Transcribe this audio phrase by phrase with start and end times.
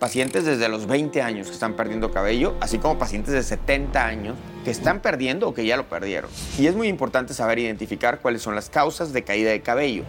[0.00, 4.36] Pacientes desde los 20 años que están perdiendo cabello, así como pacientes de 70 años
[4.64, 6.30] que están perdiendo o que ya lo perdieron.
[6.58, 10.04] Y es muy importante saber identificar cuáles son las causas de caída de cabello.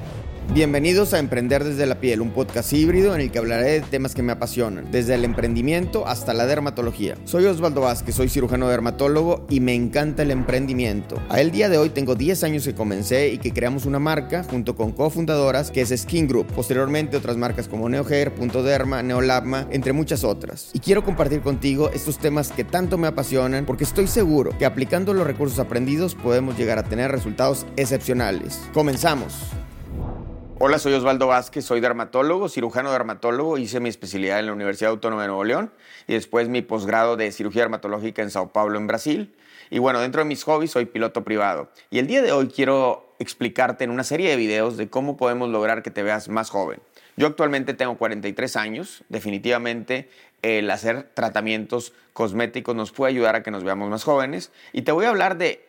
[0.54, 4.14] Bienvenidos a Emprender desde la piel, un podcast híbrido en el que hablaré de temas
[4.14, 7.16] que me apasionan, desde el emprendimiento hasta la dermatología.
[7.24, 11.16] Soy Osvaldo Vázquez, soy cirujano dermatólogo y me encanta el emprendimiento.
[11.30, 14.44] A el día de hoy tengo 10 años que comencé y que creamos una marca
[14.44, 19.68] junto con cofundadoras que es Skin Group, posteriormente otras marcas como NeoHair, Punto Derma, Neolabma,
[19.72, 20.72] entre muchas otras.
[20.74, 25.14] Y quiero compartir contigo estos temas que tanto me apasionan porque estoy seguro que aplicando
[25.14, 28.62] los recursos aprendidos podemos llegar a tener resultados excepcionales.
[28.74, 29.52] Comenzamos.
[30.60, 35.24] Hola, soy Osvaldo Vázquez, soy dermatólogo, cirujano dermatólogo, hice mi especialidad en la Universidad Autónoma
[35.24, 35.74] de Nuevo León
[36.08, 39.34] y después mi posgrado de cirugía dermatológica en Sao Paulo, en Brasil.
[39.72, 41.70] Y bueno, dentro de mis hobbies soy piloto privado.
[41.90, 45.50] Y el día de hoy quiero explicarte en una serie de videos de cómo podemos
[45.50, 46.80] lograr que te veas más joven.
[47.18, 50.10] Yo actualmente tengo 43 años, definitivamente
[50.42, 54.92] el hacer tratamientos cosméticos nos puede ayudar a que nos veamos más jóvenes y te
[54.92, 55.66] voy a hablar de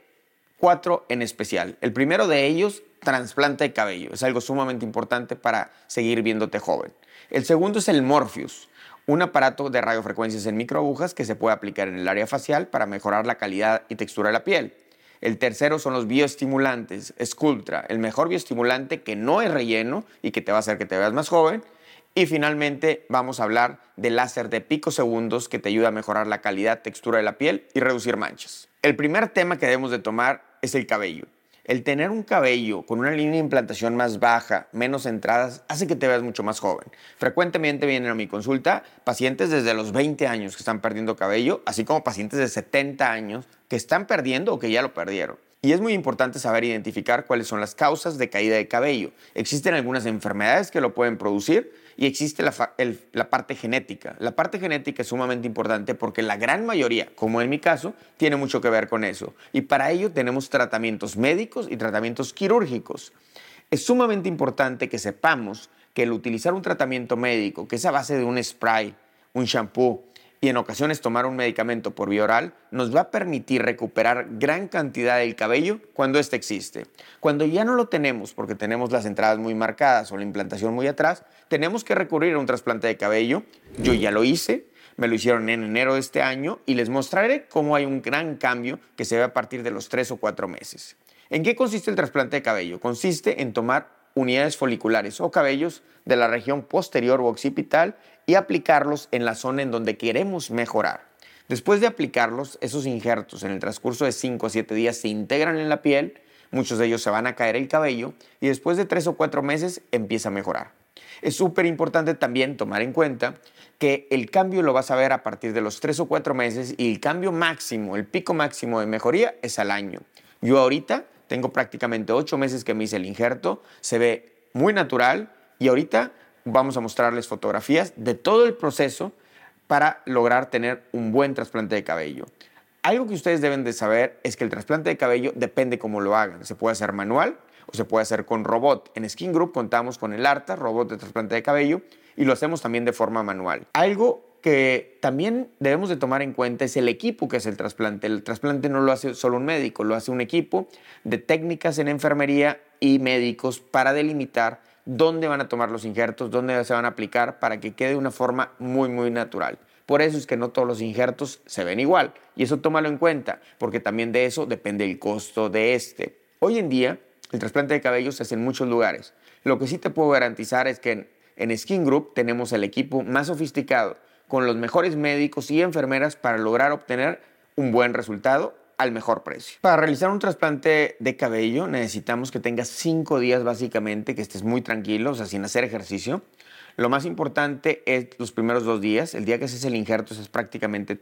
[0.59, 1.77] cuatro en especial.
[1.81, 4.11] El primero de ellos, trasplante de cabello.
[4.13, 6.93] Es algo sumamente importante para seguir viéndote joven.
[7.31, 8.69] El segundo es el Morpheus,
[9.07, 12.87] un aparato de radiofrecuencias en microagujas que se puede aplicar en el área facial para
[12.87, 14.75] mejorar la calidad y textura de la piel.
[15.23, 20.43] El tercero son los bioestimulantes, Sculptra, el mejor bioestimulante que no es relleno y que
[20.43, 21.63] te va a hacer que te veas más joven.
[22.15, 26.41] Y finalmente vamos a hablar del láser de picosegundos que te ayuda a mejorar la
[26.41, 28.69] calidad, textura de la piel y reducir manchas.
[28.83, 31.27] El primer tema que debemos de tomar es el cabello.
[31.65, 35.95] El tener un cabello con una línea de implantación más baja, menos entradas, hace que
[35.95, 36.89] te veas mucho más joven.
[37.19, 41.85] Frecuentemente vienen a mi consulta pacientes desde los 20 años que están perdiendo cabello, así
[41.85, 45.37] como pacientes de 70 años que están perdiendo o que ya lo perdieron.
[45.65, 49.13] Y es muy importante saber identificar cuáles son las causas de caída de cabello.
[49.35, 54.17] Existen algunas enfermedades que lo pueden producir y existe la, parte genética.
[54.19, 58.35] La parte genética es sumamente importante porque la gran mayoría, como en mi caso, tiene
[58.35, 59.35] mucho que ver con eso.
[59.53, 63.13] Y para ello tenemos tratamientos médicos y tratamientos quirúrgicos.
[63.71, 68.17] Es sumamente importante que sepamos que el utilizar un tratamiento médico, que es a base
[68.17, 68.97] de un spray,
[69.33, 70.03] un shampoo,
[70.43, 74.67] y en ocasiones tomar un medicamento por vía oral nos va a permitir recuperar gran
[74.67, 76.87] cantidad del cabello cuando éste existe.
[77.21, 80.89] Cuando ya no lo tenemos porque tenemos las entradas muy marcadas o la implantación muy
[80.89, 83.45] atrás, tenemos que recurrir a un trasplante de cabello.
[83.79, 84.67] Yo ya lo hice,
[84.97, 88.35] me lo hicieron en enero de este año y les mostraré cómo hay un gran
[88.37, 90.97] cambio que se ve a partir de los tres o cuatro meses.
[91.31, 92.81] ¿En qué consiste el trasplante de cabello?
[92.81, 97.97] Consiste en tomar unidades foliculares o cabellos de la región posterior o occipital
[98.27, 101.13] y aplicarlos en la zona en donde queremos mejorar.
[101.49, 105.59] Después de aplicarlos, esos injertos en el transcurso de 5 o 7 días se integran
[105.59, 106.21] en la piel,
[106.51, 109.43] muchos de ellos se van a caer el cabello y después de 3 o 4
[109.43, 110.73] meses empieza a mejorar.
[111.21, 113.37] Es súper importante también tomar en cuenta
[113.79, 116.75] que el cambio lo vas a ver a partir de los 3 o 4 meses
[116.77, 120.01] y el cambio máximo, el pico máximo de mejoría es al año.
[120.41, 125.33] Yo ahorita tengo prácticamente 8 meses que me hice el injerto, se ve muy natural
[125.59, 126.13] y ahorita
[126.45, 129.13] vamos a mostrarles fotografías de todo el proceso
[129.67, 132.27] para lograr tener un buen trasplante de cabello.
[132.83, 136.15] Algo que ustedes deben de saber es que el trasplante de cabello depende cómo lo
[136.15, 136.45] hagan.
[136.45, 138.91] Se puede hacer manual o se puede hacer con robot.
[138.95, 141.81] En Skin Group contamos con el ARTA, robot de trasplante de cabello,
[142.15, 143.67] y lo hacemos también de forma manual.
[143.73, 148.09] Algo que también debemos de tomar en cuenta es el equipo que es el trasplante.
[148.09, 150.69] El trasplante no lo hace solo un médico, lo hace un equipo
[151.05, 156.65] de técnicas en enfermería y médicos para delimitar dónde van a tomar los injertos, dónde
[156.65, 159.59] se van a aplicar para que quede de una forma muy, muy natural.
[159.87, 162.13] Por eso es que no todos los injertos se ven igual.
[162.35, 166.19] Y eso tómalo en cuenta, porque también de eso depende el costo de este.
[166.41, 166.99] Hoy en día,
[167.31, 169.15] el trasplante de cabello se hace en muchos lugares.
[169.45, 173.03] Lo que sí te puedo garantizar es que en, en Skin Group tenemos el equipo
[173.03, 173.97] más sofisticado,
[174.33, 177.21] con los mejores médicos y enfermeras para lograr obtener
[177.55, 179.59] un buen resultado al mejor precio.
[179.61, 184.63] Para realizar un trasplante de cabello necesitamos que tengas cinco días básicamente, que estés muy
[184.63, 186.23] tranquilo, o sea, sin hacer ejercicio.
[186.79, 189.15] Lo más importante es los primeros dos días.
[189.15, 191.01] El día que haces el injerto es prácticamente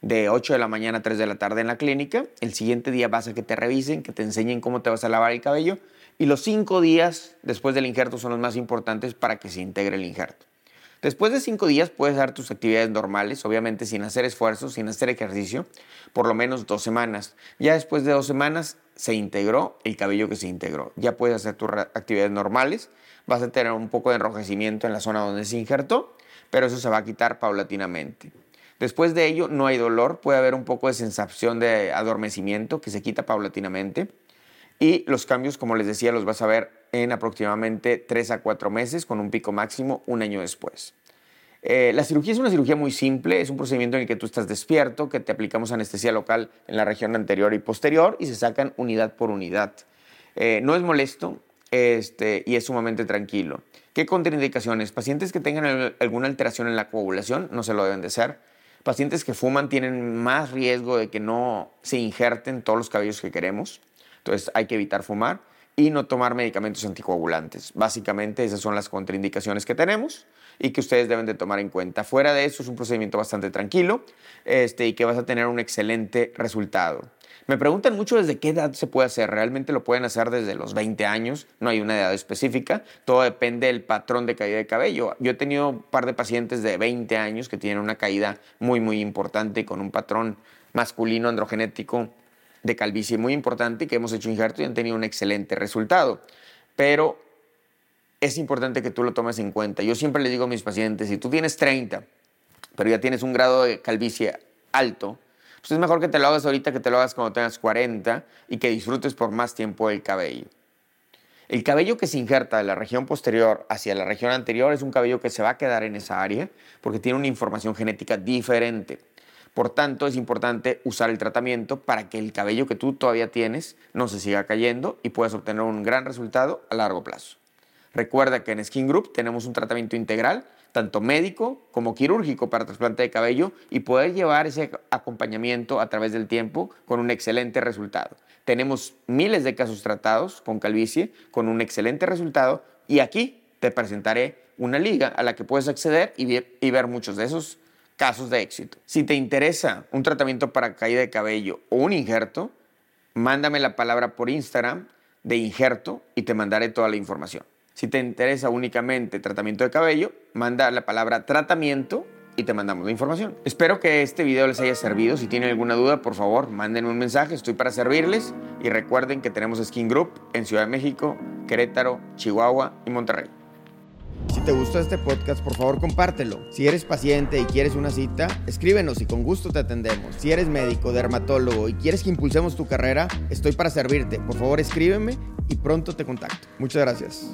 [0.00, 2.24] de 8 de la mañana a 3 de la tarde en la clínica.
[2.40, 5.08] El siguiente día vas a que te revisen, que te enseñen cómo te vas a
[5.08, 5.78] lavar el cabello.
[6.18, 9.94] Y los cinco días después del injerto son los más importantes para que se integre
[9.94, 10.46] el injerto.
[11.02, 15.08] Después de cinco días puedes dar tus actividades normales, obviamente sin hacer esfuerzos, sin hacer
[15.08, 15.66] ejercicio,
[16.12, 17.34] por lo menos dos semanas.
[17.58, 20.92] Ya después de dos semanas se integró el cabello que se integró.
[20.94, 22.88] Ya puedes hacer tus actividades normales,
[23.26, 26.16] vas a tener un poco de enrojecimiento en la zona donde se injertó,
[26.50, 28.30] pero eso se va a quitar paulatinamente.
[28.78, 32.90] Después de ello no hay dolor, puede haber un poco de sensación de adormecimiento que
[32.90, 34.06] se quita paulatinamente.
[34.82, 38.68] Y los cambios, como les decía, los vas a ver en aproximadamente 3 a 4
[38.68, 40.94] meses con un pico máximo un año después.
[41.62, 44.26] Eh, la cirugía es una cirugía muy simple, es un procedimiento en el que tú
[44.26, 48.34] estás despierto, que te aplicamos anestesia local en la región anterior y posterior y se
[48.34, 49.72] sacan unidad por unidad.
[50.34, 51.38] Eh, no es molesto
[51.70, 53.62] este, y es sumamente tranquilo.
[53.92, 54.90] ¿Qué contraindicaciones?
[54.90, 58.40] Pacientes que tengan alguna alteración en la coagulación no se lo deben de hacer.
[58.82, 63.30] Pacientes que fuman tienen más riesgo de que no se injerten todos los cabellos que
[63.30, 63.80] queremos.
[64.24, 65.40] Entonces hay que evitar fumar
[65.74, 67.72] y no tomar medicamentos anticoagulantes.
[67.74, 70.26] Básicamente esas son las contraindicaciones que tenemos
[70.58, 72.04] y que ustedes deben de tomar en cuenta.
[72.04, 74.04] Fuera de eso es un procedimiento bastante tranquilo
[74.44, 77.02] este, y que vas a tener un excelente resultado.
[77.48, 79.30] Me preguntan mucho desde qué edad se puede hacer.
[79.30, 82.84] Realmente lo pueden hacer desde los 20 años, no hay una edad específica.
[83.04, 85.16] Todo depende del patrón de caída de cabello.
[85.18, 88.78] Yo he tenido un par de pacientes de 20 años que tienen una caída muy,
[88.78, 90.36] muy importante con un patrón
[90.72, 92.10] masculino androgenético
[92.62, 96.20] de calvicie muy importante que hemos hecho injerto y han tenido un excelente resultado.
[96.76, 97.22] Pero
[98.20, 99.82] es importante que tú lo tomes en cuenta.
[99.82, 102.04] Yo siempre le digo a mis pacientes, si tú tienes 30,
[102.76, 104.38] pero ya tienes un grado de calvicie
[104.70, 105.18] alto,
[105.60, 108.24] pues es mejor que te lo hagas ahorita que te lo hagas cuando tengas 40
[108.48, 110.46] y que disfrutes por más tiempo el cabello.
[111.48, 114.90] El cabello que se injerta de la región posterior hacia la región anterior es un
[114.90, 116.48] cabello que se va a quedar en esa área
[116.80, 119.00] porque tiene una información genética diferente.
[119.54, 123.76] Por tanto, es importante usar el tratamiento para que el cabello que tú todavía tienes
[123.92, 127.36] no se siga cayendo y puedas obtener un gran resultado a largo plazo.
[127.92, 133.02] Recuerda que en Skin Group tenemos un tratamiento integral, tanto médico como quirúrgico para trasplante
[133.02, 138.16] de cabello y poder llevar ese acompañamiento a través del tiempo con un excelente resultado.
[138.46, 144.42] Tenemos miles de casos tratados con calvicie con un excelente resultado y aquí te presentaré
[144.58, 147.58] una liga a la que puedes acceder y, ver muchos de esos
[147.96, 148.78] casos de éxito.
[148.86, 152.50] Si te interesa un tratamiento para caída de cabello o un injerto,
[153.14, 154.88] mándame la palabra por Instagram
[155.22, 157.44] de injerto y te mandaré toda la información.
[157.74, 162.06] Si te interesa únicamente tratamiento de cabello, manda la palabra tratamiento
[162.36, 163.36] y te mandamos la información.
[163.44, 165.16] Espero que este video les haya servido.
[165.16, 167.34] Si tienen alguna duda, por favor, mándenme un mensaje.
[167.34, 168.34] Estoy para servirles.
[168.62, 173.41] Y recuerden que tenemos Skin Group en Ciudad de México, Querétaro, Chihuahua y Monterrey.
[174.44, 176.40] Te gustó este podcast, por favor compártelo.
[176.50, 180.16] Si eres paciente y quieres una cita, escríbenos y con gusto te atendemos.
[180.18, 184.18] Si eres médico, dermatólogo y quieres que impulsemos tu carrera, estoy para servirte.
[184.18, 185.16] Por favor escríbeme
[185.48, 186.48] y pronto te contacto.
[186.58, 187.30] Muchas gracias.